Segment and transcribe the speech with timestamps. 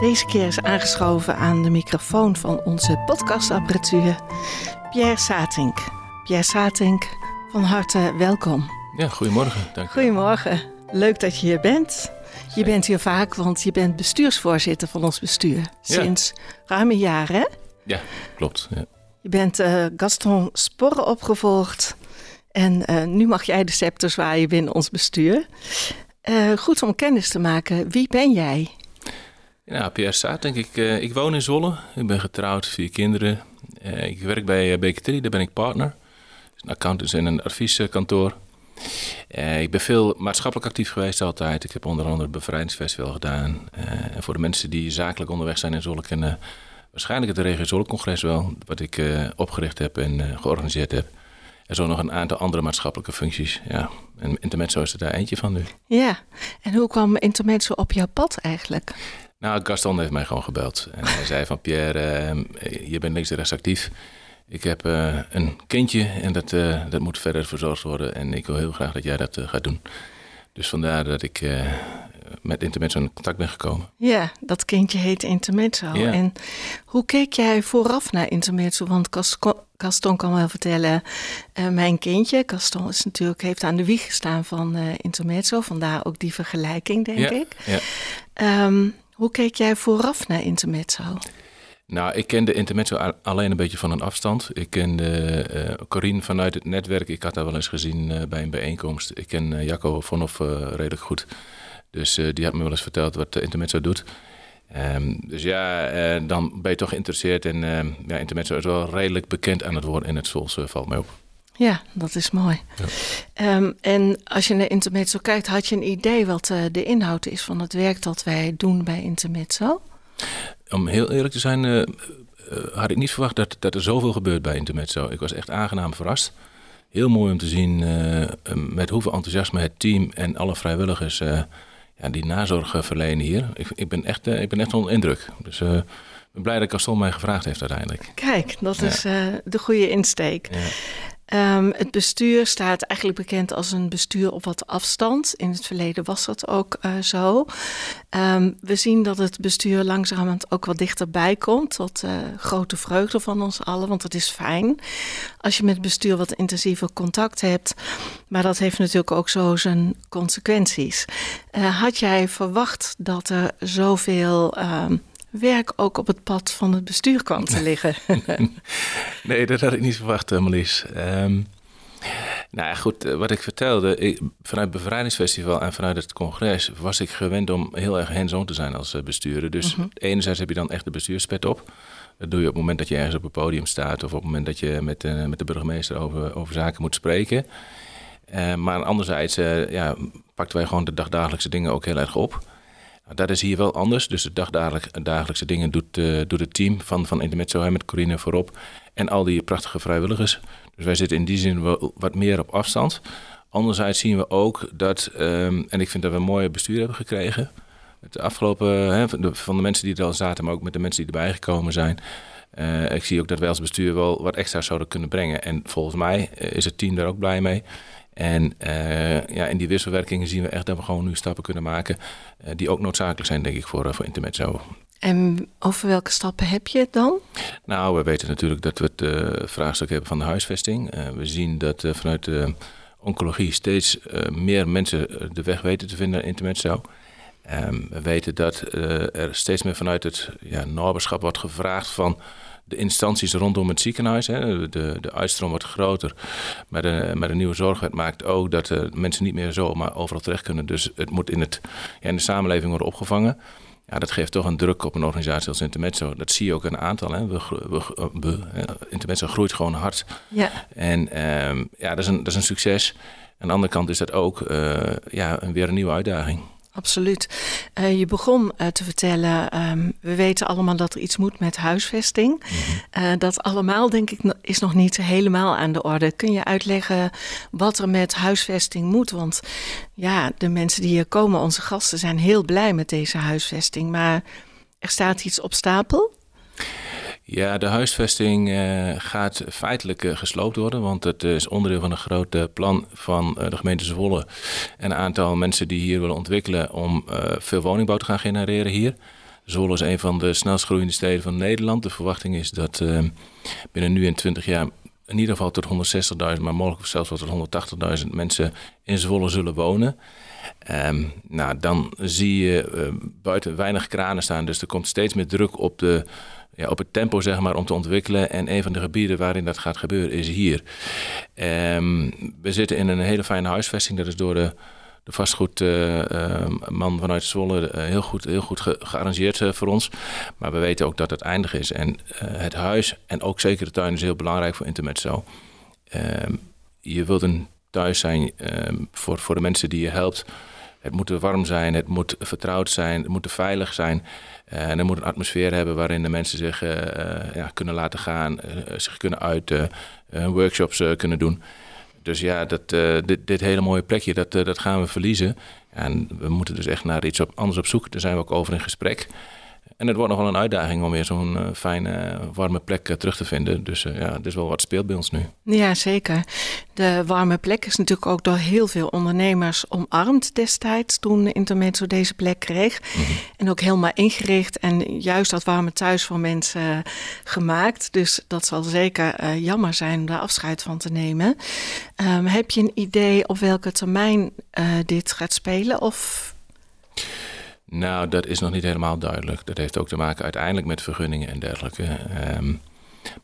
[0.00, 4.16] Deze keer is aangeschoven aan de microfoon van onze podcastapparatuur
[4.90, 5.78] Pierre Satink.
[6.24, 7.08] Pierre Satink,
[7.52, 8.70] van harte welkom.
[8.96, 9.60] Ja, goedemorgen.
[9.74, 9.90] Dank.
[9.90, 12.12] Goedemorgen, leuk dat je hier bent.
[12.54, 15.70] Je bent hier vaak, want je bent bestuursvoorzitter van ons bestuur.
[15.80, 16.32] Sinds
[16.66, 17.44] ruim een jaar, hè?
[17.84, 18.00] Ja,
[18.36, 18.68] klopt.
[18.74, 18.84] Ja.
[19.20, 21.96] Je bent eh, Gaston Sporre opgevolgd.
[22.50, 25.46] En eh, nu mag jij de scepter zwaaien binnen ons bestuur.
[26.20, 27.90] Eh, goed om kennis te maken.
[27.90, 28.70] Wie ben jij?
[29.70, 30.76] Ja, Pierre denk ik.
[30.76, 31.74] ik woon in Zwolle.
[31.94, 33.40] Ik ben getrouwd, vier kinderen.
[33.82, 35.94] ik werk bij uh, daar ben ik partner.
[36.60, 38.34] Een accountant in een advieskantoor.
[39.60, 41.64] ik ben veel maatschappelijk actief geweest altijd.
[41.64, 43.68] Ik heb onder andere het Bevrijdingsfestival gedaan.
[44.14, 46.38] en voor de mensen die zakelijk onderweg zijn in Zwolle kennen
[46.90, 49.02] waarschijnlijk het regio Zwolle-congres wel, wat ik
[49.36, 51.06] opgericht heb en georganiseerd heb.
[51.66, 53.60] En zo nog een aantal andere maatschappelijke functies.
[53.68, 53.90] Ja.
[54.18, 55.62] En Intermezzo is er daar eentje van nu.
[55.86, 56.18] Ja,
[56.62, 58.94] en hoe kwam Intermezzo op jouw pad eigenlijk?
[59.40, 60.88] Nou, Gaston heeft mij gewoon gebeld.
[60.92, 63.90] En hij zei van Pierre, uh, je bent links en rechts actief.
[64.48, 68.14] Ik heb uh, een kindje en dat, uh, dat moet verder verzorgd worden.
[68.14, 69.80] En ik wil heel graag dat jij dat gaat doen.
[70.52, 71.42] Dus vandaar dat ik
[72.42, 73.88] met Intermezzo in contact ben gekomen.
[73.96, 75.86] Ja, dat kindje heet Intermezzo.
[75.92, 76.12] Ja.
[76.12, 76.32] En
[76.84, 78.86] hoe keek jij vooraf naar Intermezzo?
[78.86, 79.08] Want
[79.76, 81.02] Gaston kan wel vertellen,
[81.54, 85.60] uh, mijn kindje, Gaston is natuurlijk, heeft aan de wieg gestaan van uh, Intermezzo.
[85.60, 87.56] Vandaar ook die vergelijking, denk ja, ik.
[87.66, 88.64] Ja.
[88.66, 91.02] Um, hoe keek jij vooraf naar Intermezzo?
[91.86, 94.48] Nou, ik kende Intermezzo alleen een beetje van een afstand.
[94.52, 97.08] Ik kende uh, Corine vanuit het netwerk.
[97.08, 99.10] Ik had haar wel eens gezien uh, bij een bijeenkomst.
[99.14, 101.26] Ik ken uh, Jacco Vonhoff redelijk goed.
[101.90, 104.04] Dus die had me wel eens verteld wat Intermezzo doet.
[104.94, 107.44] Um, dus ja, dan ben je toch geïnteresseerd.
[107.44, 110.88] En uh, ja, Intermezzo is wel redelijk bekend aan het worden in het uh, valt
[110.88, 111.08] mij op.
[111.60, 112.60] Ja, dat is mooi.
[113.34, 113.56] Ja.
[113.56, 117.42] Um, en als je naar Intermezzo kijkt, had je een idee wat de inhoud is
[117.42, 119.80] van het werk dat wij doen bij Intermezzo?
[120.68, 121.64] Om heel eerlijk te zijn,
[122.74, 125.08] had ik niet verwacht dat, dat er zoveel gebeurt bij Intermezzo.
[125.08, 126.32] Ik was echt aangenaam verrast.
[126.90, 127.78] Heel mooi om te zien
[128.74, 133.48] met hoeveel enthousiasme het team en alle vrijwilligers ja, die nazorg verlenen hier.
[133.54, 135.28] Ik, ik, ben echt, ik ben echt onder indruk.
[135.42, 135.84] Dus ik
[136.32, 138.12] ben blij dat Gaston mij gevraagd heeft uiteindelijk.
[138.14, 138.86] Kijk, dat ja.
[138.86, 140.48] is uh, de goede insteek.
[140.52, 140.58] Ja.
[141.34, 145.34] Um, het bestuur staat eigenlijk bekend als een bestuur op wat afstand.
[145.34, 147.46] In het verleden was dat ook uh, zo.
[148.10, 151.74] Um, we zien dat het bestuur langzamerhand ook wat dichterbij komt.
[151.74, 154.78] Tot uh, grote vreugde van ons allen, want het is fijn
[155.40, 157.74] als je met het bestuur wat intensiever contact hebt.
[158.28, 161.04] Maar dat heeft natuurlijk ook zo zijn consequenties.
[161.52, 166.84] Uh, had jij verwacht dat er zoveel um, werk ook op het pad van het
[166.84, 167.94] bestuur kwam te liggen.
[169.22, 170.84] nee, dat had ik niet verwacht, Marlies.
[170.96, 171.46] Um,
[172.50, 177.00] nou ja, goed, wat ik vertelde, ik, vanuit het Bevrijdingsfestival en vanuit het congres was
[177.00, 179.50] ik gewend om heel erg hands-on te zijn als bestuurder.
[179.50, 179.88] Dus -hmm.
[179.94, 181.72] enerzijds heb je dan echt de bestuurspet op.
[182.18, 184.16] Dat doe je op het moment dat je ergens op een podium staat of op
[184.16, 187.46] het moment dat je met, uh, met de burgemeester over, over zaken moet spreken.
[188.34, 189.34] Uh, maar anderzijds
[189.70, 189.96] ja,
[190.34, 192.38] pakten wij gewoon de dagdagelijkse dingen ook heel erg op.
[193.14, 194.08] Dat is hier wel anders.
[194.08, 198.58] Dus de dagdagelijkse dingen doet, uh, doet het team van, van Intermezzo met Corine voorop.
[198.94, 200.40] En al die prachtige vrijwilligers.
[200.76, 203.00] Dus wij zitten in die zin wel wat meer op afstand.
[203.48, 206.96] Anderzijds zien we ook dat, um, en ik vind dat we een mooie bestuur hebben
[206.96, 207.50] gekregen.
[208.10, 211.06] De afgelopen, hè, van, de, mensen die er al zaten, maar ook met de mensen
[211.06, 211.98] die erbij gekomen zijn.
[212.58, 215.42] Uh, ik zie ook dat wij als bestuur wel wat extra zouden kunnen brengen.
[215.42, 217.62] En volgens mij is het team daar ook blij mee.
[218.12, 221.62] En uh, ja, in die wisselwerkingen zien we echt dat we gewoon nu stappen kunnen
[221.62, 221.96] maken
[222.44, 224.60] uh, die ook noodzakelijk zijn, denk ik, voor, uh, voor Intermezzo.
[224.98, 227.18] En over welke stappen heb je het dan?
[227.64, 230.94] Nou, we weten natuurlijk dat we het vraagstuk hebben van de huisvesting.
[231.14, 232.54] we zien dat vanuit de
[232.98, 233.98] oncologie steeds
[234.30, 236.80] meer mensen de weg weten te vinden naar Intermezzo.
[237.52, 238.62] Um, we weten dat
[239.12, 242.20] er steeds meer vanuit het ja, naberschap wordt gevraagd van
[242.70, 244.26] de instanties rondom het ziekenhuis.
[244.26, 246.14] Hè, de, de uitstroom wordt groter.
[246.68, 250.22] Maar de, maar de nieuwe zorgwet maakt ook dat uh, mensen niet meer zomaar overal
[250.22, 250.66] terecht kunnen.
[250.66, 251.60] Dus het moet in, het,
[252.00, 253.38] ja, in de samenleving worden opgevangen.
[253.88, 256.14] Ja, dat geeft toch een druk op een organisatie als Intermezzo.
[256.14, 257.12] Dat zie je ook in een aantal.
[257.12, 257.26] Hè.
[257.26, 257.82] We, we,
[258.20, 258.38] we,
[258.88, 260.04] Intermezzo groeit gewoon hard.
[260.28, 260.50] Ja.
[260.74, 262.94] En um, ja, dat is, een, dat is een succes.
[263.38, 264.80] Aan de andere kant is dat ook uh,
[265.10, 266.40] ja, weer een nieuwe uitdaging.
[266.72, 267.28] Absoluut.
[267.78, 271.56] Uh, je begon uh, te vertellen, um, we weten allemaal dat er iets moet met
[271.56, 272.42] huisvesting.
[272.44, 273.04] -hmm.
[273.04, 276.12] uh, dat allemaal, denk ik, is nog niet helemaal aan de orde.
[276.12, 277.10] Kun je uitleggen
[277.50, 279.10] wat er met huisvesting moet?
[279.10, 279.40] Want
[279.94, 283.90] ja, de mensen die hier komen, onze gasten, zijn heel blij met deze huisvesting.
[283.90, 284.22] Maar
[284.78, 286.18] er staat iets op stapel?
[287.32, 291.96] Ja, de huisvesting uh, gaat feitelijk uh, gesloopt worden, want het is onderdeel van een
[291.96, 294.26] groot plan van de gemeente Zwolle
[294.78, 297.04] en een aantal mensen die hier willen ontwikkelen om
[297.38, 298.94] veel woningbouw te gaan genereren hier.
[299.44, 301.82] Zwolle is een van de snelst groeiende steden van Nederland.
[301.82, 302.82] De verwachting is dat
[303.72, 304.66] binnen nu en 20 jaar
[305.06, 305.66] in ieder geval tot
[306.36, 307.24] 160.000, maar mogelijk zelfs tot
[308.04, 308.52] 180.000 mensen
[308.84, 309.96] in Zwolle zullen wonen.
[310.86, 312.90] Um, nou, dan zie je
[313.22, 316.04] buiten weinig kranen staan, dus er komt steeds meer druk op de
[316.54, 318.30] ja, op het tempo zeg maar, om te ontwikkelen.
[318.30, 320.62] En een van de gebieden waarin dat gaat gebeuren is hier.
[321.74, 323.98] Um, we zitten in een hele fijne huisvesting.
[323.98, 324.54] Dat is door de,
[325.04, 329.90] de vastgoedman uh, vanuit Zwolle heel goed, heel goed ge gearrangeerd voor ons.
[330.36, 331.72] Maar we weten ook dat het eindig is.
[331.72, 335.24] En het huis en ook zeker de tuin is heel belangrijk voor Intermezzo.
[336.24, 336.40] Um,
[336.80, 338.32] je wilt een thuis zijn
[338.68, 340.24] um, voor, voor de mensen die je helpt.
[340.80, 344.04] Het moet warm zijn, het moet vertrouwd zijn, het moet veilig zijn.
[344.52, 346.70] Uh, en er moet een atmosfeer hebben waarin de mensen zich uh,
[347.34, 348.38] ja, kunnen laten gaan,
[348.76, 349.70] zich kunnen uiten,
[350.10, 351.42] workshops kunnen doen.
[352.02, 352.68] Dus ja, dat,
[353.04, 355.36] dit, dit, hele mooie plekje, dat, dat gaan we verliezen.
[355.70, 357.90] En we moeten dus echt naar iets op, anders op zoek.
[357.90, 359.06] Daar zijn we ook over in gesprek.
[359.80, 362.96] En het wordt nog wel een uitdaging om weer zo'n uh, fijne, warme plek uh,
[362.96, 363.64] terug te vinden.
[363.64, 365.26] Dus uh, ja, het is wel wat speelt bij ons nu.
[365.42, 366.24] Ja, zeker.
[366.74, 372.14] De warme plek is natuurlijk ook door heel veel ondernemers omarmd destijds toen Intermezzo deze
[372.14, 372.80] plek kreeg.
[372.80, 373.14] Mm -hmm.
[373.36, 376.82] En ook helemaal ingericht en juist dat warme thuis voor mensen
[377.24, 377.92] gemaakt.
[377.92, 381.36] Dus dat zal zeker jammer zijn om daar afscheid van te nemen.
[381.96, 384.30] Um, heb je een idee op welke termijn
[384.86, 385.80] dit gaat spelen?
[385.80, 386.34] Of
[387.70, 389.46] nou, dat is nog niet helemaal duidelijk.
[389.46, 391.84] Dat heeft ook te maken uiteindelijk met vergunningen en dergelijke.
[392.36, 392.60] Um,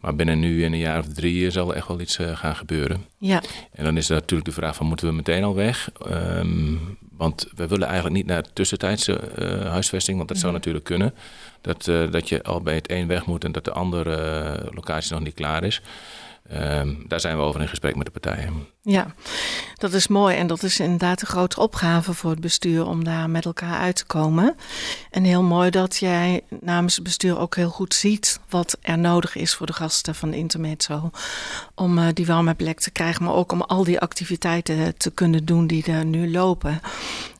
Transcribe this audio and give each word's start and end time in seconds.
maar 0.00 0.14
binnen 0.14 0.38
nu 0.38 0.64
en 0.64 0.72
een 0.72 0.78
jaar 0.78 0.98
of 0.98 1.06
drie 1.06 1.50
zal 1.50 1.70
er 1.70 1.76
echt 1.76 1.88
wel 1.88 2.00
iets 2.00 2.18
uh, 2.18 2.36
gaan 2.36 2.56
gebeuren. 2.56 3.04
Ja. 3.18 3.42
En 3.72 3.84
dan 3.84 3.96
is 3.96 4.08
er 4.08 4.14
natuurlijk 4.14 4.48
de 4.48 4.54
vraag 4.54 4.76
van 4.76 4.86
moeten 4.86 5.08
we 5.08 5.14
meteen 5.14 5.44
al 5.44 5.54
weg? 5.54 5.90
Um, 6.10 6.98
want 7.16 7.48
we 7.54 7.66
willen 7.66 7.86
eigenlijk 7.86 8.16
niet 8.16 8.26
naar 8.26 8.52
tussentijdse 8.52 9.20
uh, 9.38 9.70
huisvesting, 9.70 10.16
want 10.16 10.28
dat 10.28 10.38
zou 10.38 10.52
natuurlijk 10.52 10.84
kunnen. 10.84 11.14
Dat, 11.60 11.86
uh, 11.86 12.10
dat 12.10 12.28
je 12.28 12.42
al 12.42 12.60
bij 12.60 12.74
het 12.74 12.90
een 12.90 13.06
weg 13.06 13.26
moet 13.26 13.44
en 13.44 13.52
dat 13.52 13.64
de 13.64 13.72
andere 13.72 14.70
locatie 14.74 15.12
nog 15.12 15.22
niet 15.22 15.34
klaar 15.34 15.64
is. 15.64 15.80
Um, 16.52 17.04
daar 17.08 17.20
zijn 17.20 17.36
we 17.36 17.42
over 17.42 17.60
in 17.60 17.68
gesprek 17.68 17.96
met 17.96 18.06
de 18.06 18.12
partijen. 18.12 18.66
Ja, 18.82 19.14
dat 19.74 19.92
is 19.92 20.08
mooi 20.08 20.36
en 20.36 20.46
dat 20.46 20.62
is 20.62 20.80
inderdaad 20.80 21.20
een 21.20 21.26
grote 21.26 21.60
opgave 21.60 22.14
voor 22.14 22.30
het 22.30 22.40
bestuur 22.40 22.86
om 22.86 23.04
daar 23.04 23.30
met 23.30 23.44
elkaar 23.44 23.78
uit 23.78 23.96
te 23.96 24.04
komen. 24.04 24.56
En 25.10 25.24
heel 25.24 25.42
mooi 25.42 25.70
dat 25.70 25.96
jij 25.96 26.42
namens 26.60 26.94
het 26.94 27.04
bestuur 27.04 27.38
ook 27.38 27.56
heel 27.56 27.68
goed 27.68 27.94
ziet 27.94 28.40
wat 28.48 28.78
er 28.80 28.98
nodig 28.98 29.36
is 29.36 29.54
voor 29.54 29.66
de 29.66 29.72
gasten 29.72 30.14
van 30.14 30.30
de 30.30 30.36
Intermezzo. 30.36 31.10
Om 31.74 31.98
uh, 31.98 32.06
die 32.14 32.26
warme 32.26 32.54
plek 32.54 32.80
te 32.80 32.90
krijgen, 32.90 33.24
maar 33.24 33.34
ook 33.34 33.52
om 33.52 33.62
al 33.62 33.84
die 33.84 34.00
activiteiten 34.00 34.96
te 34.96 35.10
kunnen 35.10 35.44
doen 35.44 35.66
die 35.66 35.84
er 35.84 36.04
nu 36.04 36.30
lopen. 36.30 36.80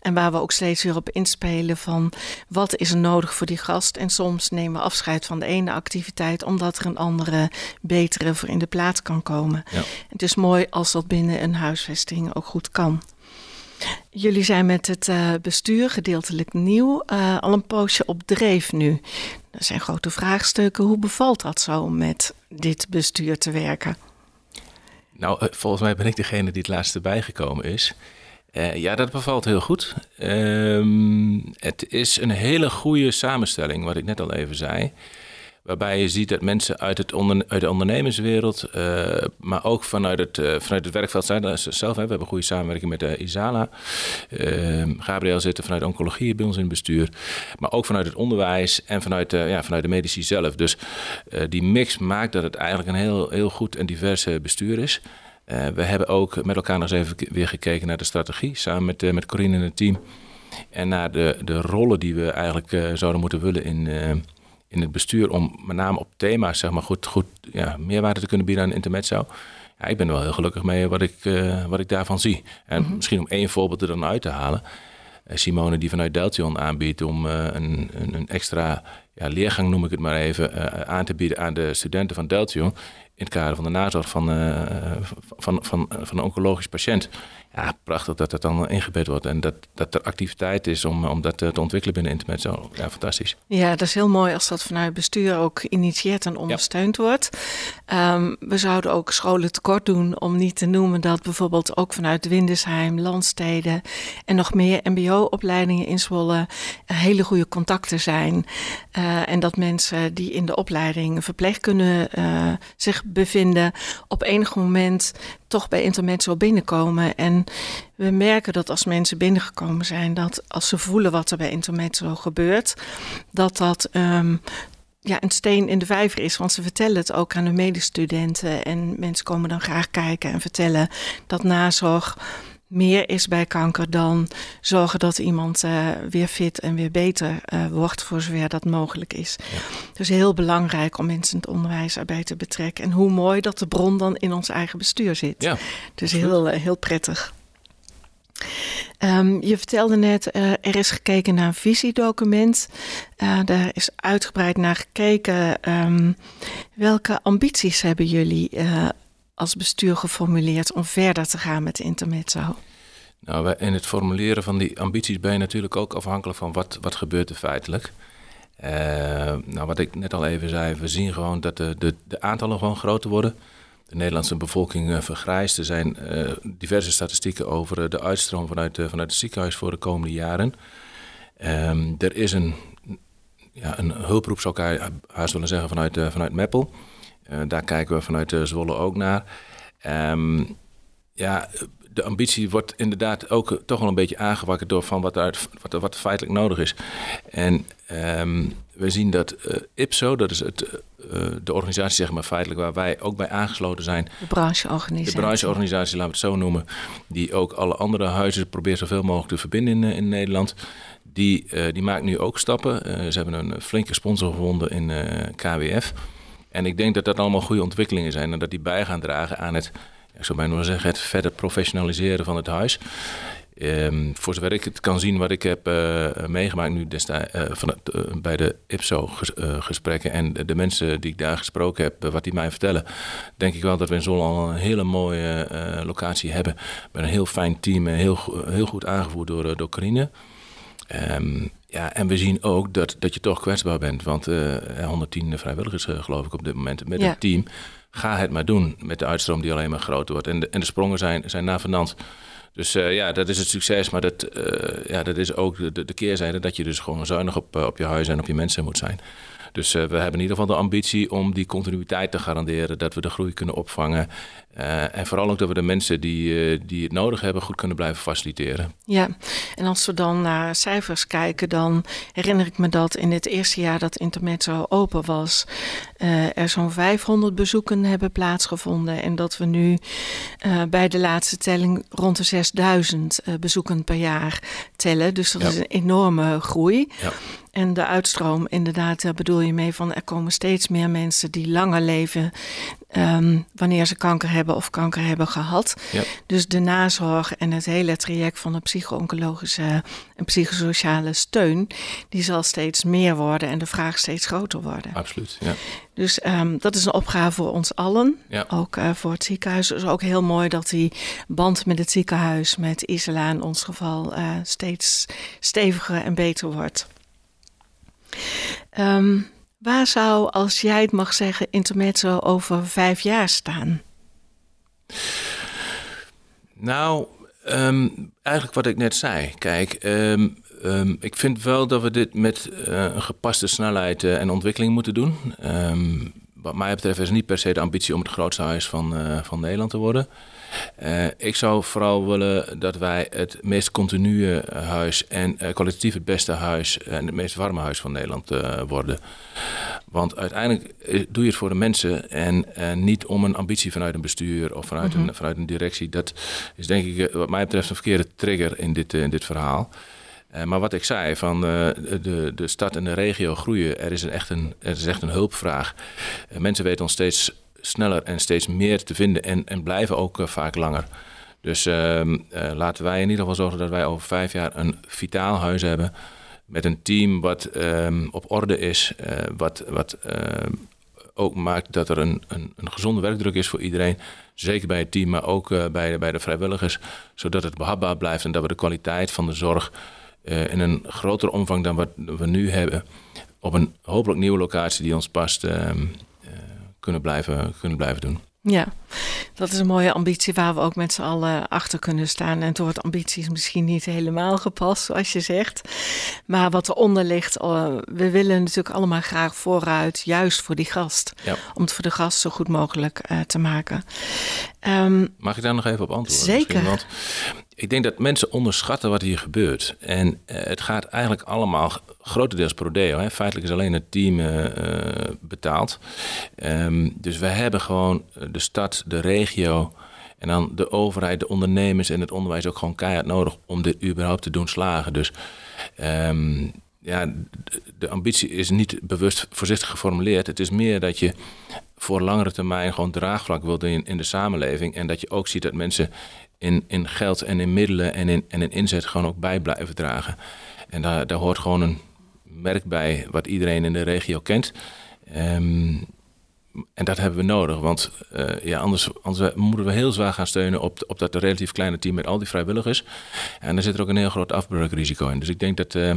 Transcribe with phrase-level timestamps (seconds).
[0.07, 2.13] En waar we ook steeds weer op inspelen van
[2.49, 3.97] wat is er nodig voor die gast.
[3.97, 7.51] En soms nemen we afscheid van de ene activiteit omdat er een andere,
[7.81, 9.65] betere voor in de plaats kan komen.
[9.71, 9.83] Ja.
[10.09, 13.03] Het is mooi als dat binnen een huisvesting ook goed kan.
[14.11, 19.01] Jullie zijn met het uh, bestuur gedeeltelijk nieuw, uh, al een poosje op dreef nu.
[19.51, 20.85] Dat zijn grote vraagstukken.
[20.85, 23.97] Hoe bevalt dat zo om met dit bestuur te werken?
[25.13, 27.95] Nou, uh, volgens mij ben ik degene die het laatste bijgekomen is.
[28.57, 29.95] Uh, ja, dat bevalt heel goed.
[30.23, 34.93] Um, het is een hele goede samenstelling, wat ik net al even zei.
[35.63, 39.07] Waarbij je ziet dat mensen uit, het onder, uit de ondernemerswereld, uh,
[39.37, 41.95] maar ook vanuit het, uh, vanuit het werkveld zijn zelf.
[41.95, 43.69] We hebben goede samenwerking met de Isala.
[44.31, 47.09] Ehm, Gabriel zit er vanuit oncologie bij ons in het bestuur.
[47.59, 50.55] Maar ook vanuit het onderwijs en vanuit, ja, vanuit de medici zelf.
[50.55, 50.77] Dus
[51.49, 55.01] die mix maakt dat het eigenlijk een heel, heel goed en divers bestuur is.
[55.53, 58.85] Uh, we hebben ook met elkaar nog eens even weer gekeken naar de strategie, samen
[58.85, 59.99] met, uh, met Corine en het team.
[60.71, 63.87] En naar de, de rollen die we eigenlijk uh, zouden moeten willen in,
[64.69, 65.31] in het bestuur.
[65.31, 68.73] Om met name op thema's zeg maar, goed, goed ja, meerwaarde te kunnen bieden aan
[68.73, 69.27] Intermezzo.
[69.79, 71.15] Ja, ik ben er wel heel gelukkig mee wat ik,
[71.69, 72.43] wat ik daarvan zie.
[72.67, 72.97] En mm -hmm.
[72.97, 74.63] misschien om één voorbeeld er dan uit te halen.
[75.29, 78.83] Simone die vanuit Deltion aanbiedt om een, een, een, extra
[79.15, 82.75] ja, leergang, noem ik het maar even, aan te bieden aan de studenten van Deltion
[83.17, 84.63] in het kader van de nazorg van, uh,
[85.37, 87.09] van, van, van een oncologisch patiënt.
[87.57, 91.21] Ja, prachtig dat dat dan ingebed wordt en dat, dat er activiteit is om, om
[91.21, 92.41] dat te ontwikkelen binnen Internet.
[92.41, 93.37] Zo, ja, fantastisch.
[93.47, 97.03] Ja, dat is heel mooi als dat vanuit bestuur ook initieerd en ondersteund ja.
[97.03, 97.31] wordt.
[97.93, 102.29] Um, we zouden ook scholen tekort doen om niet te noemen dat bijvoorbeeld ook vanuit
[102.29, 103.83] Windesheim, Landsteden
[104.25, 106.49] en nog meer MBO-opleidingen in Zwolle
[106.85, 108.47] hele goede contacten zijn.
[108.99, 113.73] Uh, en dat mensen die in de opleiding verpleeg kunnen uh, zich bevinden,
[114.09, 115.13] op enig moment
[115.57, 117.15] toch bij Intermezzo binnenkomen.
[117.15, 117.45] En
[117.95, 122.15] we merken dat als mensen binnengekomen zijn, dat als ze voelen wat er bij Intermezzo
[122.15, 122.75] gebeurt,
[123.31, 124.41] dat dat um,
[125.01, 126.37] ja, een steen in de vijver is.
[126.37, 128.65] Want ze vertellen het ook aan de medestudenten.
[128.65, 130.89] En mensen komen dan graag kijken en vertellen
[131.27, 132.19] dat nazorg
[132.67, 134.29] meer is bij kanker dan
[134.61, 139.13] zorgen dat iemand uh, weer fit en weer beter uh, wordt, voor zover dat mogelijk
[139.13, 139.37] is.
[139.53, 139.59] Ja.
[139.93, 142.85] Dus heel belangrijk om mensen het onderwijs erbij te betrekken.
[142.85, 145.43] En hoe mooi dat de bron dan in ons eigen bestuur zit.
[145.43, 145.57] Ja,
[145.95, 147.35] dus heel, heel prettig.
[148.99, 152.69] Um, je vertelde net, uh, er is gekeken naar een visiedocument.
[153.19, 155.59] Uh, daar is uitgebreid naar gekeken.
[155.73, 156.17] Um,
[156.75, 158.89] welke ambities hebben jullie uh,
[159.37, 162.57] als bestuur geformuleerd om verder te gaan met de intermezzo?
[163.19, 166.95] Nou, in het formuleren van die ambities ben je natuurlijk ook afhankelijk van wat, wat
[166.95, 167.93] gebeurt er feitelijk.
[169.47, 172.59] nou, wat ik net al even zei, we zien gewoon dat de, de, de aantallen
[172.59, 173.37] gewoon groter worden
[173.87, 175.59] de Nederlandse bevolking uh, vergrijst.
[175.59, 179.77] Er zijn uh, diverse statistieken over uh, de uitstroom vanuit, vanuit het ziekenhuis voor de
[179.77, 180.55] komende jaren.
[181.45, 182.55] Um, er is een,
[183.53, 186.71] ja, een hulproep, zou ik haast willen zeggen, vanuit, vanuit Meppel.
[187.49, 189.25] Daar kijken we vanuit Zwolle ook naar.
[189.87, 190.57] Um,
[191.13, 191.49] ja,
[191.97, 195.81] de ambitie wordt inderdaad ook toch wel een beetje aangewakkerd door van wat, er, wat,
[195.81, 196.75] wat feitelijk nodig is.
[197.31, 202.23] En um, we zien dat uh, IPSO, dat is het, uh, de organisatie zeg maar
[202.23, 204.09] feitelijk waar wij ook bij aangesloten zijn.
[204.21, 205.15] De brancheorganisatie.
[205.15, 206.65] De brancheorganisatie, laten we het zo noemen.
[207.07, 210.55] Die ook alle andere huizen probeert zoveel mogelijk te verbinden in, in Nederland.
[211.03, 213.13] Die, uh, die maakt nu ook stappen.
[213.13, 214.93] ze hebben een flinke sponsor gevonden in
[215.37, 215.93] KWF.
[216.57, 219.39] En ik denk dat dat allemaal goede ontwikkelingen zijn en dat die bij gaan dragen
[219.39, 219.73] aan het
[220.19, 222.79] ik zou bijna zeggen, het verder professionaliseren van het huis.
[223.59, 227.75] Um, voor zover ik het kan zien wat ik heb uh, meegemaakt nu uh, van
[228.23, 232.85] bij de IPSO-gesprekken en de, mensen die ik daar gesproken heb, wat die mij vertellen,
[233.37, 235.49] denk ik wel dat we in Zon al een hele mooie
[235.85, 236.57] locatie hebben.
[236.93, 240.11] Met een heel fijn team heel, heel goed aangevoerd door, door Carine.
[241.11, 244.03] Um, ja, en we zien ook dat, dat je toch kwetsbaar bent.
[244.03, 244.27] Want
[244.85, 247.09] 110 vrijwilligers geloof ik op dit moment met ja.
[247.09, 247.45] een team
[247.91, 250.29] ga het maar doen met de uitstroom die alleen maar groter wordt.
[250.29, 251.97] En de, en de sprongen zijn, zijn navenant.
[252.53, 254.27] Dus uh, ja, dat is het succes, maar dat,
[254.87, 257.85] ja, dat is ook de, de keerzijde dat je dus gewoon zuinig op, op je
[257.85, 259.01] huis en op je mensen moet zijn.
[259.53, 263.01] Dus we hebben in ieder geval de ambitie om die continuïteit te garanderen, dat we
[263.01, 264.09] de groei kunnen opvangen.
[264.59, 267.57] Uh, en vooral ook dat we de mensen die, uh, die het nodig hebben goed
[267.57, 268.73] kunnen blijven faciliteren.
[268.85, 269.09] Ja,
[269.55, 273.61] en als we dan naar cijfers kijken, dan herinner ik me dat in het eerste
[273.61, 275.47] jaar dat Intermezzo open was,
[276.35, 279.03] er zo'n 500 bezoeken hebben plaatsgevonden.
[279.03, 279.79] En dat we nu
[280.69, 284.43] bij de laatste telling rond de 6000 bezoeken per jaar
[284.77, 285.15] tellen.
[285.15, 285.49] Dus dat ja.
[285.49, 286.89] is een enorme groei.
[287.01, 287.13] Ja.
[287.57, 291.49] En de uitstroom, inderdaad, daar bedoel je mee van er komen steeds meer mensen die
[291.49, 292.33] langer leven
[292.97, 295.75] um, wanneer ze kanker hebben of kanker hebben gehad.
[295.93, 296.03] Ja.
[296.27, 299.83] Dus de nazorg en het hele traject van de psycho-oncologische
[300.17, 301.69] en psychosociale steun,
[302.09, 304.95] die zal steeds meer worden en de vraag steeds groter worden.
[304.95, 305.55] Absoluut, ja.
[305.95, 308.45] Dus um, dat is een opgave voor ons allen, ja.
[308.49, 309.69] ook uh, voor het ziekenhuis.
[309.69, 310.93] Het is ook heel mooi dat die
[311.29, 315.07] band met het ziekenhuis, met Isela in ons geval, uh, steeds
[315.41, 316.87] steviger en beter wordt.
[318.79, 323.83] Um, waar zou, als jij het mag zeggen, Intermezzo over vijf jaar staan?
[326.55, 327.07] Nou,
[327.49, 329.33] um, eigenlijk wat ik net zei.
[329.39, 334.21] Kijk, um, um, ik vind wel dat we dit met uh, een gepaste snelheid uh,
[334.21, 335.15] en ontwikkeling moeten doen.
[336.47, 339.23] Wat mij betreft is niet per se de ambitie om het grootste huis van, uh,
[339.23, 340.09] van Nederland te worden.
[340.83, 346.05] Uh, ik zou vooral willen dat wij het meest continue huis en uh, kwalitatief het
[346.05, 348.31] beste huis en het meest warme huis van Nederland
[348.69, 348.99] worden.
[349.91, 350.75] Want uiteindelijk
[351.09, 354.67] doe je het voor de mensen en niet om een ambitie vanuit een bestuur of
[354.67, 355.09] vanuit, mm -hmm.
[355.09, 355.89] een, vanuit een directie.
[355.89, 356.15] Dat
[356.57, 359.69] is denk ik wat mij betreft een verkeerde trigger in dit, in dit verhaal.
[360.35, 361.69] Uh, maar wat ik zei, van uh,
[362.03, 365.03] de, de stad en de regio groeien, er is, een echt, een, er is echt
[365.03, 365.75] een hulpvraag.
[366.33, 370.19] Uh, mensen weten ons steeds sneller en steeds meer te vinden en, en blijven ook
[370.25, 370.85] vaak langer.
[371.41, 372.01] Dus uh,
[372.55, 375.93] laten wij in ieder geval zorgen dat wij over vijf jaar een vitaal huis hebben.
[376.45, 378.93] Met een team wat um, op orde is.
[379.37, 380.53] Wat wat ehm,
[381.15, 383.99] ook maakt dat er een, een, een, gezonde werkdruk is voor iedereen.
[384.35, 386.79] Zeker bij het team, maar ook bij, bij de vrijwilligers.
[387.15, 389.73] Zodat het behapbaar blijft en dat we de kwaliteit van de zorg
[390.27, 392.85] in een grotere omvang dan wat we nu hebben.
[393.41, 395.87] Op een hopelijk nieuwe locatie die ons past ehm,
[396.81, 398.19] kunnen blijven, kunnen blijven doen.
[398.49, 398.67] Ja,
[399.35, 402.41] dat is een mooie ambitie waar we ook met z'n allen achter kunnen staan.
[402.41, 405.61] En het woord ambitie is misschien niet helemaal gepast, zoals je zegt.
[406.27, 411.13] Maar wat eronder ligt, uh, we willen natuurlijk allemaal graag vooruit, juist voor die gast.
[411.23, 411.37] Ja.
[411.55, 413.85] Om het voor de gast zo goed mogelijk uh, te maken.
[414.69, 416.27] Um, Mag ik daar nog even op antwoorden?
[416.27, 416.63] Zeker.
[416.63, 416.87] Want
[417.57, 419.77] ik denk dat mensen onderschatten wat hier gebeurt.
[419.79, 422.99] En uh, het gaat eigenlijk allemaal grotendeels pro deo.
[422.99, 423.11] Hè.
[423.11, 424.45] Feitelijk is alleen het team uh,
[425.21, 425.79] betaald.
[426.45, 429.73] Um, dus we hebben gewoon de stad, de regio
[430.19, 433.83] En dan de overheid, de ondernemers en het onderwijs ook gewoon keihard nodig om dit
[433.85, 434.93] überhaupt te doen slagen.
[434.93, 435.13] Dus
[435.77, 436.47] ehm,
[436.81, 437.13] ja,
[437.79, 440.27] de ambitie is niet bewust voorzichtig geformuleerd.
[440.27, 441.15] Het is meer dat je
[441.77, 444.75] voor langere termijn gewoon draagvlak wilt in de samenleving.
[444.75, 445.91] En dat je ook ziet dat mensen
[446.39, 449.75] in, in geld en in middelen en in, en in inzet gewoon ook bij blijven
[449.75, 450.17] dragen.
[450.69, 451.79] En daar, daar hoort gewoon een
[452.23, 454.53] merk bij wat iedereen in de regio kent.
[455.13, 455.75] Ehm,
[456.75, 460.27] en dat hebben we nodig, want uh, ja, anders, anders moeten we heel zwaar gaan
[460.27, 462.85] steunen op, op dat relatief kleine team met al die vrijwilligers.
[463.41, 465.19] En daar zit er ook een heel groot afbreukrisico in.
[465.19, 465.95] Dus ik denk dat, uh,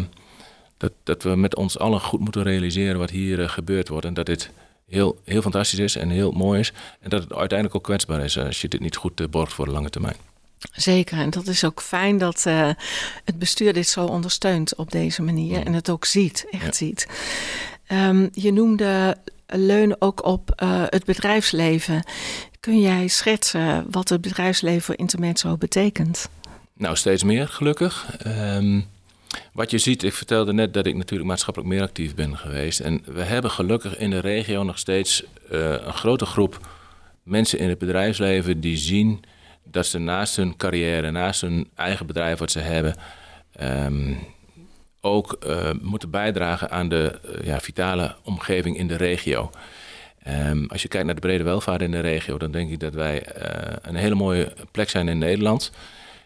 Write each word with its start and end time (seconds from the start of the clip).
dat, 0.77 0.91
dat 1.03 1.23
we 1.23 1.35
met 1.35 1.55
ons 1.55 1.79
allen 1.79 2.01
goed 2.01 2.19
moeten 2.19 2.43
realiseren 2.43 2.99
wat 2.99 3.09
hier 3.09 3.39
uh, 3.39 3.49
gebeurd 3.49 3.87
wordt. 3.87 4.05
En 4.05 4.13
dat 4.13 4.25
dit 4.25 4.51
heel, 4.87 5.19
heel 5.25 5.41
fantastisch 5.41 5.79
is 5.79 5.95
en 5.95 6.09
heel 6.09 6.31
mooi 6.31 6.59
is. 6.59 6.73
En 6.99 7.09
dat 7.09 7.23
het 7.23 7.33
uiteindelijk 7.33 7.77
ook 7.77 7.83
kwetsbaar 7.83 8.23
is 8.23 8.37
als 8.37 8.61
je 8.61 8.67
dit 8.67 8.79
niet 8.79 8.95
goed 8.95 9.31
borgt 9.31 9.53
voor 9.53 9.65
de 9.65 9.71
lange 9.71 9.89
termijn. 9.89 10.28
Zeker, 10.71 11.17
en 11.17 11.29
dat 11.29 11.47
is 11.47 11.63
ook 11.63 11.81
fijn 11.81 12.17
dat 12.17 12.45
uh, 12.47 12.69
het 13.25 13.39
bestuur 13.39 13.73
dit 13.73 13.87
zo 13.87 14.05
ondersteunt 14.05 14.75
op 14.75 14.91
deze 14.91 15.21
manier 15.21 15.59
mm. 15.59 15.65
en 15.65 15.73
het 15.73 15.89
ook 15.89 16.05
ziet, 16.05 16.45
echt 16.51 16.63
ja. 16.63 16.71
ziet. 16.71 17.07
Um, 17.91 18.29
je 18.33 18.51
noemde 18.51 19.17
leunen 19.47 20.01
ook 20.01 20.25
op 20.25 20.61
uh, 20.63 20.83
het 20.85 21.05
bedrijfsleven. 21.05 22.03
Kun 22.59 22.79
jij 22.79 23.07
schetsen 23.07 23.85
wat 23.91 24.09
het 24.09 24.21
bedrijfsleven 24.21 24.81
voor 24.81 24.97
Intermezzo 24.97 25.57
betekent? 25.57 26.29
Nou, 26.73 26.95
steeds 26.95 27.23
meer 27.23 27.47
gelukkig. 27.47 28.17
Um, 28.27 28.87
wat 29.53 29.71
je 29.71 29.77
ziet, 29.77 30.03
ik 30.03 30.13
vertelde 30.13 30.53
net 30.53 30.73
dat 30.73 30.85
ik 30.85 30.95
natuurlijk 30.95 31.29
maatschappelijk 31.29 31.73
meer 31.73 31.81
actief 31.81 32.15
ben 32.15 32.37
geweest. 32.37 32.79
En 32.79 33.01
we 33.05 33.23
hebben 33.23 33.51
gelukkig 33.51 33.97
in 33.97 34.09
de 34.09 34.19
regio 34.19 34.63
nog 34.63 34.77
steeds 34.79 35.23
uh, 35.51 35.71
een 35.71 35.93
grote 35.93 36.25
groep 36.25 36.67
mensen 37.23 37.59
in 37.59 37.69
het 37.69 37.77
bedrijfsleven 37.77 38.59
die 38.59 38.77
zien 38.77 39.23
dat 39.71 39.85
ze 39.85 39.97
naast 39.97 40.35
hun 40.35 40.55
carrière, 40.57 41.11
naast 41.11 41.41
hun 41.41 41.69
eigen 41.75 42.05
bedrijf 42.05 42.39
wat 42.39 42.51
ze 42.51 42.59
hebben, 42.59 42.95
um, 43.61 44.17
ook 45.01 45.37
uh, 45.47 45.69
moeten 45.81 46.09
bijdragen 46.09 46.71
aan 46.71 46.89
de 46.89 47.19
uh, 47.25 47.45
ja, 47.45 47.59
vitale 47.59 48.15
omgeving 48.23 48.77
in 48.77 48.87
de 48.87 48.95
regio. 48.95 49.49
Um, 50.27 50.65
als 50.67 50.81
je 50.81 50.87
kijkt 50.87 51.05
naar 51.05 51.15
de 51.15 51.21
brede 51.21 51.43
welvaart 51.43 51.81
in 51.81 51.91
de 51.91 51.99
regio, 51.99 52.37
dan 52.37 52.51
denk 52.51 52.71
ik 52.71 52.79
dat 52.79 52.93
wij 52.93 53.23
uh, 53.37 53.75
een 53.81 53.95
hele 53.95 54.15
mooie 54.15 54.53
plek 54.71 54.89
zijn 54.89 55.07
in 55.07 55.17
Nederland. 55.17 55.71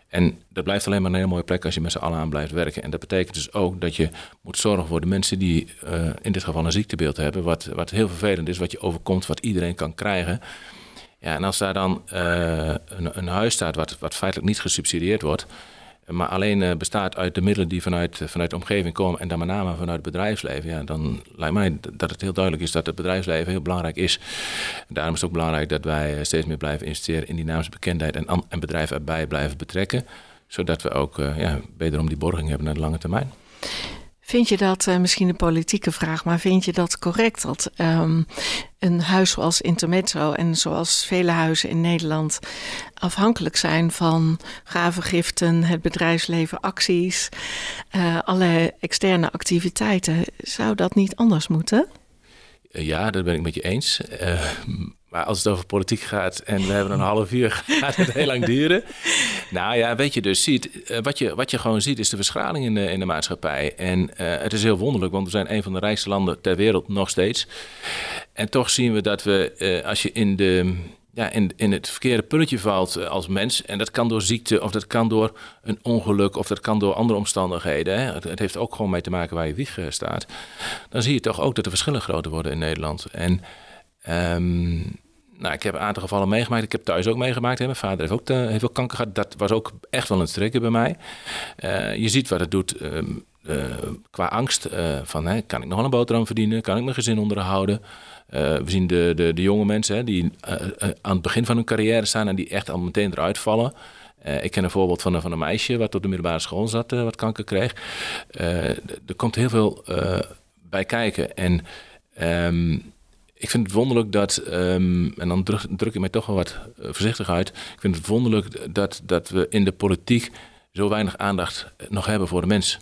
En 0.08 0.42
dat 0.50 0.64
blijft 0.64 0.88
alleen 0.88 1.02
maar 1.02 1.10
een 1.12 1.18
hele 1.18 1.30
mooie 1.30 1.44
plek 1.44 1.66
als 1.66 1.74
je 1.74 1.82
met 1.82 1.92
z'n 1.92 1.98
allen 1.98 2.18
aan 2.18 2.30
blijft 2.30 2.52
werken. 2.52 2.84
En 2.84 2.90
dat 2.90 3.00
betekent 3.00 3.36
dus 3.36 3.54
ook 3.54 3.82
dat 3.82 3.96
je 3.96 4.10
moet 4.42 4.58
zorgen 4.58 4.88
voor 4.88 5.02
de 5.02 5.08
mensen 5.08 5.40
die 5.40 5.68
in 6.22 6.32
dit 6.32 6.44
geval 6.44 6.66
een 6.66 6.72
ziektebeeld 6.72 7.18
hebben, 7.18 7.44
wat, 7.44 7.66
wat 7.66 7.90
heel 7.90 8.08
vervelend 8.08 8.50
is, 8.50 8.58
wat 8.58 8.72
je 8.72 8.80
overkomt, 8.80 9.26
wat 9.26 9.40
iedereen 9.40 9.76
kan 9.76 9.96
krijgen. 9.96 10.42
Ja, 11.24 11.36
en 11.36 11.44
als 11.44 11.58
daar 11.58 11.74
dan 11.74 12.02
uh, 12.14 12.68
een, 12.68 13.18
een, 13.18 13.28
huis 13.28 13.54
staat 13.54 13.76
wat, 13.76 14.00
wat 14.00 14.16
feitelijk 14.16 14.50
niet 14.50 14.62
gesubsidieerd 14.62 15.22
wordt, 15.22 15.46
maar 16.08 16.28
alleen 16.28 16.62
uh, 16.62 16.72
bestaat 16.76 17.18
uit 17.18 17.36
de 17.36 17.42
middelen 17.42 17.70
die 17.70 17.82
vanuit, 17.82 18.22
vanuit 18.26 18.50
de 18.50 18.56
omgeving 18.56 18.94
komen 18.94 19.20
en 19.20 19.28
dan 19.28 19.40
met 19.40 19.48
name 19.48 19.70
vanuit 19.70 19.90
het 19.90 20.12
bedrijfsleven, 20.12 20.70
ja, 20.70 20.84
dan 20.84 21.24
lijkt 21.36 21.54
mij 21.54 21.78
dat 21.94 22.10
het 22.10 22.22
heel 22.22 22.34
duidelijk 22.34 22.64
is 22.64 22.72
dat 22.72 22.86
het 22.86 22.96
bedrijfsleven 22.96 23.52
heel 23.52 23.62
belangrijk 23.62 23.96
is. 23.96 24.20
Daarom 24.88 25.14
is 25.14 25.22
het 25.22 25.30
ook 25.30 25.36
belangrijk 25.36 25.70
dat 25.70 25.84
wij 25.84 26.18
eh, 26.18 26.24
steeds 26.24 26.46
meer 26.46 26.58
blijven 26.58 26.88
investeren 26.88 27.28
in 27.28 27.36
dynamische 27.36 27.72
bekendheid 27.72 28.16
en, 28.16 28.26
en 28.50 28.60
bedrijven 28.60 28.96
erbij 28.96 29.28
blijven 29.28 29.58
betrekken, 29.58 30.06
zodat 30.48 30.82
we 30.82 30.90
ook 30.90 31.18
ja, 31.18 31.60
wederom 31.78 32.08
die 32.08 32.18
borging 32.18 32.48
hebben 32.48 32.66
naar 32.66 32.76
de 32.76 32.80
lange 32.80 32.98
termijn. 32.98 33.32
Vind 34.26 34.50
je 34.50 34.58
dat, 34.58 34.88
uh, 34.88 34.98
misschien 34.98 35.30
een 35.30 35.36
politieke 35.36 35.92
vraag, 35.92 36.26
maar 36.26 36.40
vind 36.40 36.66
je 36.66 36.74
dat 36.74 37.00
correct 37.00 37.42
dat 37.42 37.72
um, 37.78 38.28
een 38.80 39.02
huis 39.02 39.32
zoals 39.32 39.62
Intermezzo 39.62 40.32
en 40.32 40.56
zoals 40.56 41.06
vele 41.06 41.32
huizen 41.32 41.70
in 41.70 41.82
Nederland 41.82 42.40
afhankelijk 42.94 43.56
zijn 43.56 43.92
van 43.92 44.40
gavengiften, 44.64 45.64
het 45.64 45.82
bedrijfsleven, 45.82 46.60
acties, 46.60 47.30
uh, 47.96 48.20
alle 48.24 48.74
externe 48.80 49.32
activiteiten? 49.32 50.24
Zou 50.38 50.76
dat 50.76 50.96
niet 50.96 51.16
anders 51.16 51.48
moeten? 51.48 51.88
Ja, 52.72 53.12
dat 53.12 53.24
ben 53.24 53.34
ik 53.34 53.42
met 53.42 53.56
je 53.56 53.62
eens. 53.62 54.02
Uh, 54.22 54.42
maar 55.14 55.24
als 55.24 55.38
het 55.38 55.48
over 55.48 55.66
politiek 55.66 56.00
gaat 56.00 56.40
en 56.40 56.58
we 56.68 56.74
hebben 56.74 56.94
een 56.94 57.00
half 57.14 57.32
uur, 57.32 57.64
gaat 57.68 57.96
het 57.96 58.12
heel 58.12 58.26
lang 58.26 58.46
duren. 58.46 58.84
Nou 59.50 59.78
ja, 59.78 59.96
weet 59.96 60.14
je 60.14 60.22
dus 60.22 60.44
ziet, 60.44 60.70
uh, 60.92 60.98
wat 61.02 61.18
je, 61.18 61.36
wat 61.36 61.52
je 61.52 61.58
gewoon 61.58 61.82
ziet 61.82 62.00
is 62.00 62.10
de 62.10 62.16
verschraling 62.16 62.66
in 62.66 62.74
de, 62.74 62.92
in 62.92 63.00
de 63.00 63.06
maatschappij. 63.06 63.76
En 63.76 64.00
uh, 64.00 64.08
het 64.18 64.54
is 64.54 64.64
heel 64.64 64.78
wonderlijk, 64.78 65.14
want 65.14 65.26
we 65.26 65.32
zijn 65.32 65.54
een 65.54 65.64
van 65.64 65.74
de 65.74 65.80
rijkste 65.80 66.10
landen 66.10 66.42
ter 66.42 66.56
wereld 66.56 66.88
nog 66.88 67.10
steeds. 67.10 67.48
En 68.34 68.50
toch 68.50 68.70
zien 68.70 68.94
we 68.94 69.02
dat 69.02 69.24
we, 69.24 69.82
als 69.86 70.02
je 70.02 70.12
in 70.12 70.36
de 70.36 70.76
ja, 71.14 71.30
in, 71.30 71.52
in 71.56 71.72
het 71.72 71.90
verkeerde 71.90 72.24
pulletje 72.24 72.60
valt 72.60 72.96
eh, 72.96 73.08
als 73.08 73.28
mens. 73.28 73.66
En 73.66 73.78
dat 73.78 73.92
kan 73.92 74.08
door 74.08 74.22
ziekte, 74.22 74.62
of 74.62 74.72
dat 74.72 74.88
kan 74.88 75.08
door 75.08 75.32
een 75.64 75.80
ongeluk, 75.82 76.36
of 76.36 76.48
dat 76.48 76.60
kan 76.60 76.80
door 76.80 76.94
andere 76.94 77.20
omstandigheden. 77.20 78.00
Hè. 78.00 78.14
Het, 78.14 78.24
het, 78.24 78.40
heeft 78.40 78.58
ook 78.58 78.76
gewoon 78.76 78.92
mee 78.92 79.02
te 79.02 79.10
maken 79.10 79.36
waar 79.36 79.48
je 79.48 79.54
wieg 79.54 79.78
eh, 79.78 79.86
staat. 79.90 80.26
Dan 80.90 81.02
zie 81.02 81.14
je 81.14 81.20
toch 81.20 81.42
ook 81.42 81.56
dat 81.56 81.64
de 81.64 81.70
verschillen 81.70 82.02
groter 82.02 82.32
worden 82.32 82.52
in 82.52 82.58
Nederland. 82.58 83.06
En 83.12 83.42
um, 84.10 85.02
nou, 85.44 85.54
ik 85.56 85.64
heb 85.64 85.74
een 85.74 85.80
aantal 85.80 86.04
gevallen 86.04 86.30
meegemaakt. 86.30 86.64
Ik 86.64 86.72
heb 86.72 86.84
thuis 86.84 87.08
ook 87.08 87.18
meegemaakt. 87.18 87.60
Hè. 87.60 87.66
Mijn 87.66 87.78
vader 87.78 88.00
heeft 88.00 88.12
ook, 88.12 88.26
de, 88.26 88.34
eh, 88.34 88.48
heeft 88.48 88.72
kanker 88.72 88.98
gehad. 88.98 89.16
Dat 89.16 89.36
was 89.38 89.52
ook 89.52 89.72
echt 89.90 90.10
wel 90.10 90.20
een 90.20 90.26
trekken 90.26 90.62
bij 90.62 90.70
mij. 90.70 90.96
Uh, 91.60 91.96
je 91.96 92.10
ziet 92.10 92.30
wat 92.30 92.40
het 92.40 92.52
doet. 92.52 92.82
Um, 92.82 93.26
uh, 93.48 93.66
qua 94.12 94.26
angst 94.26 94.70
van 95.04 95.26
hè, 95.26 95.42
kan 95.42 95.62
ik 95.62 95.68
nog 95.68 95.84
een 95.84 95.90
boterham 95.90 96.26
verdienen? 96.26 96.62
Kan 96.62 96.78
ik 96.78 96.84
mijn 96.84 96.96
gezin 96.96 97.20
onderhouden? 97.20 97.82
We 98.28 98.64
zien 98.66 98.88
de, 98.88 99.14
de, 99.16 99.34
de 99.34 99.42
jonge 99.42 99.66
mensen 99.66 99.96
hè, 99.96 100.04
die 100.04 100.32
aan 101.02 101.14
het 101.14 101.22
begin 101.22 101.46
van 101.46 101.56
hun 101.56 101.66
carrière 101.66 102.06
staan 102.06 102.28
en 102.28 102.36
die 102.36 102.50
echt 102.50 102.70
al 102.70 102.80
meteen 102.80 103.12
eruit 103.12 103.38
vallen. 103.38 103.74
ik 104.42 104.52
ken 104.52 104.64
een 104.64 104.70
voorbeeld 104.70 105.02
van 105.02 105.14
een, 105.14 105.22
van 105.22 105.32
een 105.32 105.38
meisje 105.38 105.78
wat 105.78 105.96
op 105.96 106.02
de 106.02 106.08
middelbare 106.08 106.40
school 106.40 106.68
zat, 106.68 106.92
wat 106.92 107.16
kanker 107.16 107.44
kreeg. 107.44 107.76
er 109.06 109.16
komt 109.16 109.36
heel 109.36 109.50
veel 109.50 109.84
bij 110.70 110.86
kijken. 110.86 111.36
En 111.36 111.66
um, 112.22 112.94
ik 113.44 113.50
vind 113.50 113.66
het 113.66 113.76
wonderlijk 113.76 114.12
dat, 114.12 114.42
um, 114.52 115.14
en 115.18 115.28
dan 115.28 115.44
druk, 115.44 115.62
druk 115.70 115.94
ik 115.94 116.00
mij 116.00 116.10
toch 116.10 116.26
wel 116.26 116.36
wat 116.36 116.60
voorzichtig 116.78 117.30
uit. 117.30 117.50
Ik 117.50 117.80
vind 117.80 117.96
het 117.96 118.08
wonderlijk 118.08 118.76
dat, 118.76 119.02
dat 119.04 119.30
we 119.30 119.46
in 119.50 119.66
de 119.66 119.72
politiek 119.72 120.32
zo 120.72 120.90
weinig 120.90 121.18
aandacht 121.18 121.74
nog 121.90 122.06
hebben 122.06 122.28
voor 122.28 122.42
de 122.42 122.48
mens. 122.48 122.80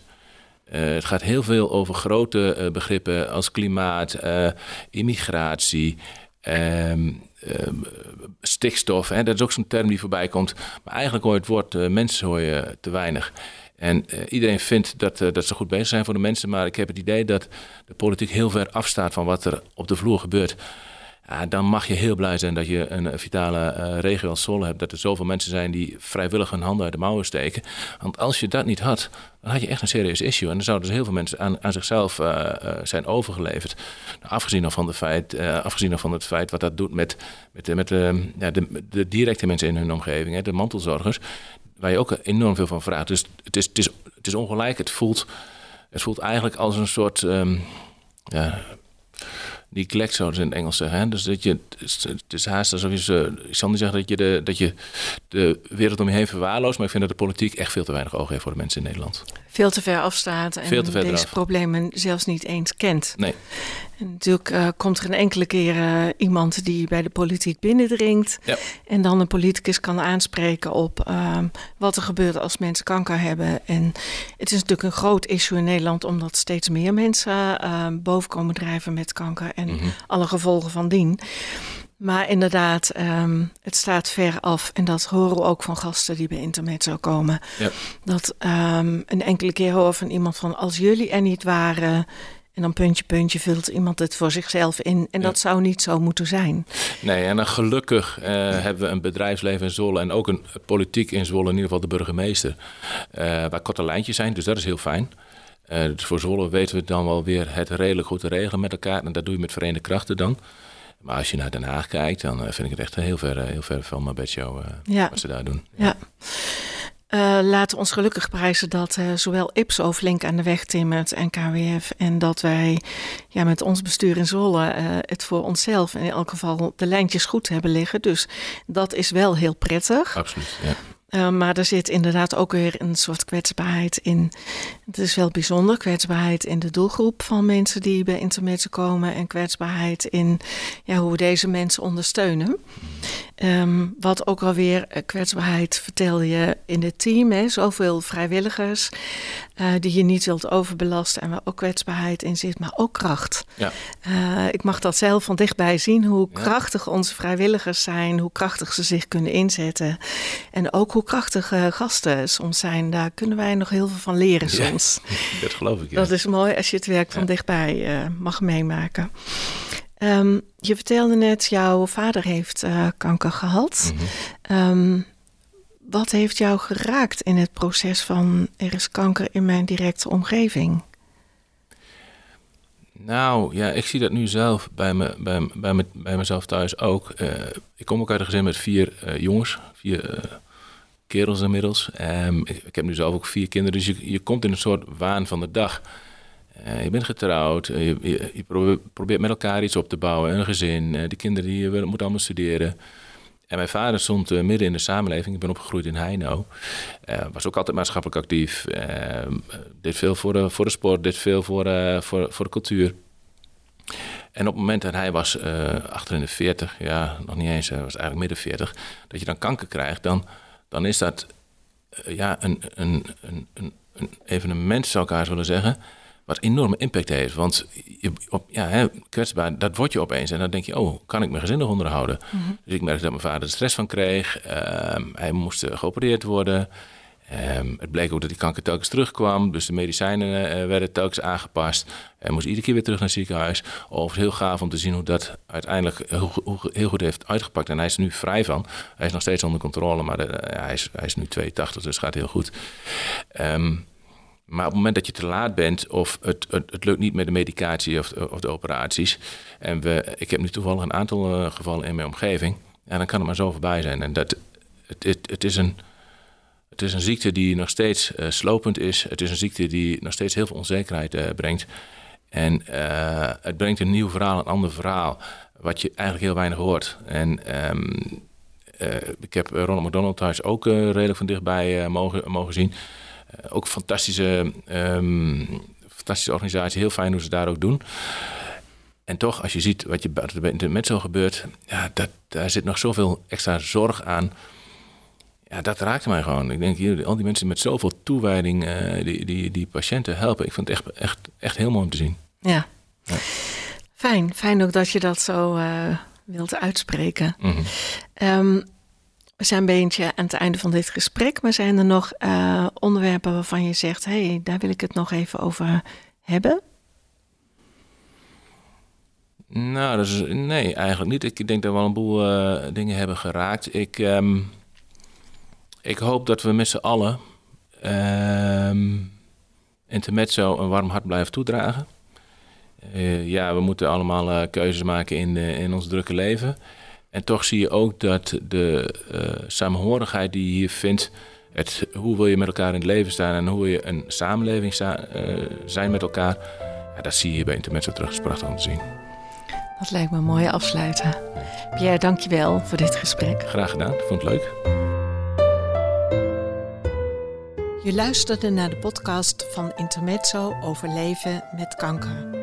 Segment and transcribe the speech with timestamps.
[0.74, 4.18] Uh, het gaat heel veel over grote begrippen als klimaat,
[4.90, 5.98] immigratie,
[6.42, 7.22] um,
[8.42, 9.10] stikstof.
[9.10, 10.54] Hè, dat is ook zo'n term die voorbij komt.
[10.84, 13.34] Maar eigenlijk hoor je het woord mensen hoor je te weinig.
[13.82, 16.50] En iedereen vindt dat, dat ze goed bezig zijn voor de mensen.
[16.50, 17.48] Maar ik heb het idee dat
[17.86, 20.56] de politiek heel ver afstaat van wat er op de vloer gebeurt.
[21.50, 24.80] Dan mag je heel blij zijn dat je een vitale uh, regio als Zwolle hebt.
[24.80, 27.62] Dat er zoveel mensen zijn die vrijwillig hun handen uit de mouwen steken.
[28.02, 29.10] Want als je dat niet had,
[29.42, 30.50] dan had je echt een serieus issue.
[30.50, 32.20] En dan zouden dus heel veel mensen aan, aan zichzelf
[32.84, 33.76] zijn overgeleverd.
[34.20, 35.36] Nou, afgezien, van de feit,
[36.00, 37.18] van het feit wat dat doet met,
[37.52, 40.36] met, met de, de, directe mensen in hun omgeving.
[40.36, 41.20] Hè, de mantelzorgers.
[41.82, 43.08] Waar je ook enorm veel van vraagt.
[43.08, 44.78] Dus het is, het is, het is ongelijk.
[44.78, 45.26] Het voelt,
[45.90, 47.22] het voelt eigenlijk als een soort...
[47.22, 47.62] Um,
[48.24, 48.62] ja,
[49.74, 51.00] zouden ze in het Engels zeggen.
[51.00, 51.10] Hè?
[51.10, 54.16] Dus dat je, het is haast alsof je, ze, ik zal niet zeggen dat je,
[54.16, 54.74] de, dat je
[55.28, 57.92] de wereld om je heen verwaarloost, maar ik vind dat de politiek echt veel te
[57.92, 59.24] weinig oog heeft voor de mensen in Nederland.
[59.48, 63.14] Veel te ver afstaat en veel te ver deze problemen zelfs niet eens kent.
[63.18, 63.34] Nee.
[63.98, 68.40] En natuurlijk uh, komt er een enkele keer uh, iemand die bij de politiek binnendringt.
[68.44, 68.58] Ja.
[68.88, 71.38] En dan een politicus kan aanspreken op uh,
[71.78, 73.68] wat er gebeurt als mensen kanker hebben.
[73.68, 73.92] En
[74.38, 77.60] het is natuurlijk een groot issue in Nederland, omdat steeds meer mensen
[78.04, 79.92] boven komen drijven met kanker en mm -hmm.
[80.08, 81.20] alle gevolgen van dien.
[81.98, 84.72] Maar inderdaad, ehm, het staat ver af.
[84.74, 87.40] En dat horen we ook van gasten die bij Intermezzo komen.
[87.60, 87.70] Ja.
[88.04, 90.58] Dat ehm, een enkele keer horen van iemand van...
[90.58, 92.06] als jullie er niet waren...
[92.54, 95.08] En dan puntje, puntje vult iemand het voor zichzelf in.
[95.12, 95.28] En Ja.
[95.28, 96.66] dat zou niet zo moeten zijn.
[97.00, 98.30] Nee, en dan gelukkig eh,
[98.62, 101.80] hebben we een bedrijfsleven in Zwolle en ook een politiek in Zwolle, in ieder geval
[101.80, 102.56] de burgemeester,
[103.12, 104.34] eh, waar korte lijntjes zijn.
[104.34, 105.12] Dus dat is heel fijn.
[105.72, 109.04] Eh, voor Zwolle weten we dan wel weer het redelijk goed te regelen met elkaar.
[109.04, 110.38] En dat doe je met verenigde krachten dan.
[111.02, 113.38] Maar als je naar Den Haag kijkt, dan eh, vind ik het echt heel ver,
[113.38, 115.10] eh, heel ver van mijn bedshow Ja.
[115.10, 115.66] wat ze daar doen.
[115.76, 115.96] Ja.
[117.08, 121.30] Eh, laten we ons gelukkig prijzen dat zowel Ipso flink aan de weg timmert en
[121.30, 121.92] KWF.
[121.98, 122.82] En dat wij
[123.28, 124.74] ja, met ons bestuur in Zwolle
[125.06, 128.02] het voor onszelf in elk geval de lijntjes goed hebben liggen.
[128.02, 128.28] Dus
[128.66, 130.18] dat is wel heel prettig.
[130.18, 130.58] Absoluut.
[130.64, 130.74] Ja.
[131.12, 134.32] Uh, maar er zit inderdaad ook weer een soort kwetsbaarheid in.
[134.86, 139.14] Het is wel bijzonder, kwetsbaarheid in de doelgroep van mensen die bij Intermezzo komen.
[139.14, 140.40] En kwetsbaarheid in
[140.84, 142.58] ja, hoe we deze mensen ondersteunen.
[143.44, 147.32] Um, wat ook alweer uh, kwetsbaarheid vertelde je in het team.
[147.32, 147.50] Hè?
[147.50, 148.90] Zoveel vrijwilligers
[149.62, 151.22] uh, die je niet wilt overbelasten.
[151.22, 153.46] En waar ook kwetsbaarheid in zit, maar ook kracht.
[153.56, 153.72] Ja.
[154.08, 156.06] Uh, ik mag dat zelf van dichtbij zien.
[156.06, 156.42] Hoe ja.
[156.42, 158.20] krachtig onze vrijwilligers zijn.
[158.20, 159.98] Hoe krachtig ze zich kunnen inzetten.
[160.52, 162.90] En ook hoe krachtig gasten soms zijn.
[162.90, 165.00] Daar kunnen wij nog heel veel van leren soms.
[165.08, 165.94] Ja, dat geloof ik.
[165.94, 169.12] Dat is mooi als je het werk van dichtbij mag meemaken.
[170.04, 173.94] Um, je vertelde net, jouw vader heeft uh, kanker gehad.
[173.94, 174.00] Mm
[174.48, 174.70] -hmm.
[174.70, 175.06] um,
[175.92, 180.84] wat heeft jou geraakt in het proces van er is kanker in mijn directe omgeving?
[182.92, 186.78] Nou, ja, ik zie dat nu zelf bij, me, bij, bij, me, bij mezelf thuis
[186.78, 187.14] ook.
[187.18, 187.30] Uh,
[187.76, 190.32] ik kom ook uit een gezin met vier uh, jongens, vier uh,
[191.08, 191.90] kerels inmiddels.
[192.02, 194.84] Um, ik, heb nu zelf ook vier kinderen, dus je, je komt in een soort
[194.98, 195.82] waan van de dag.
[196.84, 197.98] Je bent getrouwd, je,
[198.34, 198.46] je,
[198.94, 200.92] probeert, met elkaar iets op te bouwen, een gezin.
[200.92, 202.78] De kinderen die moeten allemaal studeren.
[203.52, 205.34] En mijn vader stond midden in de samenleving.
[205.36, 206.46] Ik ben opgegroeid in Heino.
[207.32, 208.66] was ook altijd maatschappelijk actief.
[209.82, 211.66] deed veel voor de, voor de sport, deed veel voor,
[212.04, 212.94] voor, voor de cultuur.
[214.32, 215.42] En op het moment dat hij was
[215.90, 218.76] achter in de 40, ja, nog niet eens, hij was eigenlijk midden 40,
[219.08, 220.26] dat je dan kanker krijgt, dan,
[220.70, 221.26] dan is dat
[222.06, 225.78] ja, een, een, een, een, een evenement, zou ik haar willen zeggen
[226.32, 227.34] wat enorme impact heeft.
[227.34, 227.66] Want
[228.00, 230.32] je, op, ja, hè, kwetsbaar, dat word je opeens.
[230.32, 232.18] En dan denk je, oh, kan ik mijn gezin nog onderhouden?
[232.32, 232.58] Mm -hmm.
[232.66, 234.40] Dus ik merkte dat mijn vader er stress van kreeg.
[234.96, 236.70] Um, hij moest uh, geopereerd worden.
[237.58, 239.52] Um, het bleek ook dat die kanker telkens terugkwam.
[239.52, 241.92] Dus de medicijnen uh, werden telkens aangepast.
[242.20, 243.64] Hij moest iedere keer weer terug naar het ziekenhuis.
[243.90, 246.32] Overigens heel gaaf om te zien hoe dat uiteindelijk heel,
[246.74, 247.70] heel goed heeft uitgepakt.
[247.70, 248.66] En hij is er nu vrij van.
[248.96, 251.84] Hij is nog steeds onder controle, maar de, uh, hij, is, hij is nu 82,
[251.84, 252.52] dus het gaat heel goed.
[253.42, 253.86] Um,
[254.52, 257.14] maar op het moment dat je te laat bent of het, het, het lukt niet
[257.14, 259.20] met de medicatie of, of, de operaties.
[259.60, 262.56] En we, ik heb nu toevallig een aantal uh, gevallen in mijn omgeving.
[262.86, 264.02] En dan kan het maar zo voorbij zijn.
[264.02, 264.36] En dat,
[264.86, 265.78] het, het, het, is, een,
[266.70, 269.06] het is een ziekte die nog steeds uh, slopend is.
[269.10, 271.66] Het is een ziekte die nog steeds heel veel onzekerheid uh, brengt.
[272.30, 272.62] En
[273.42, 275.18] het brengt een nieuw verhaal, een ander verhaal.
[275.60, 276.98] Wat je eigenlijk heel weinig hoort.
[277.06, 277.98] En um,
[279.20, 282.74] ik heb Ronald McDonald thuis ook redelijk van dichtbij mogen, mogen zien.
[283.40, 286.80] Uh, ook fantastische, um, fantastische organisatie.
[286.80, 287.82] Heel fijn hoe ze daar ook doen.
[289.04, 292.78] En toch, als je ziet wat je met zo gebeurt, ja, dat, daar zit nog
[292.78, 294.34] zoveel extra zorg aan.
[295.48, 296.52] Ja, dat raakte mij gewoon.
[296.52, 300.46] Ik denk, hier, al die mensen met zoveel toewijding uh, die, die, die patiënten helpen.
[300.46, 302.18] Ik vind het echt, echt, echt heel mooi om te zien.
[302.40, 302.68] Ja.
[303.04, 303.16] ja.
[303.94, 304.34] Fijn.
[304.34, 307.36] Fijn ook dat je dat zo uh, wilt uitspreken.
[307.40, 308.28] Mm -hmm.
[308.30, 308.64] um,
[309.46, 313.34] zijn een beetje aan het einde van dit gesprek, maar zijn er nog uh, onderwerpen
[313.34, 315.82] waarvan je zegt: hé, hey, daar wil ik het nog even over
[316.22, 316.62] hebben?
[319.48, 321.24] Nou, nee, eigenlijk niet.
[321.24, 323.76] Ik denk dat we al een boel uh, dingen hebben geraakt.
[323.76, 324.52] Ik, um,
[325.82, 327.20] ik hoop dat we met z'n allen
[327.86, 329.12] um,
[329.88, 331.88] Intermezzo een warm hart blijven toedragen.
[332.96, 336.58] Uh, ja, we moeten allemaal keuzes maken in, in ons drukke leven.
[337.12, 341.12] En toch zie je ook dat de uh, samenhorigheid die je hier vindt,
[341.54, 344.04] het, hoe wil je met elkaar in het leven staan en hoe wil je een
[344.08, 346.38] samenleving sta, uh, zijn met elkaar,
[346.96, 348.10] ja, dat zie je hier bij Intermezzo terug.
[348.10, 348.80] Dat is prachtig om te zien.
[349.80, 351.16] Dat lijkt me een mooie afsluiten.
[351.76, 353.44] Pierre, dank je wel voor dit gesprek.
[353.50, 354.52] Graag gedaan, ik vond het leuk.
[357.84, 362.41] Je luisterde naar de podcast van Intermezzo over leven met kanker.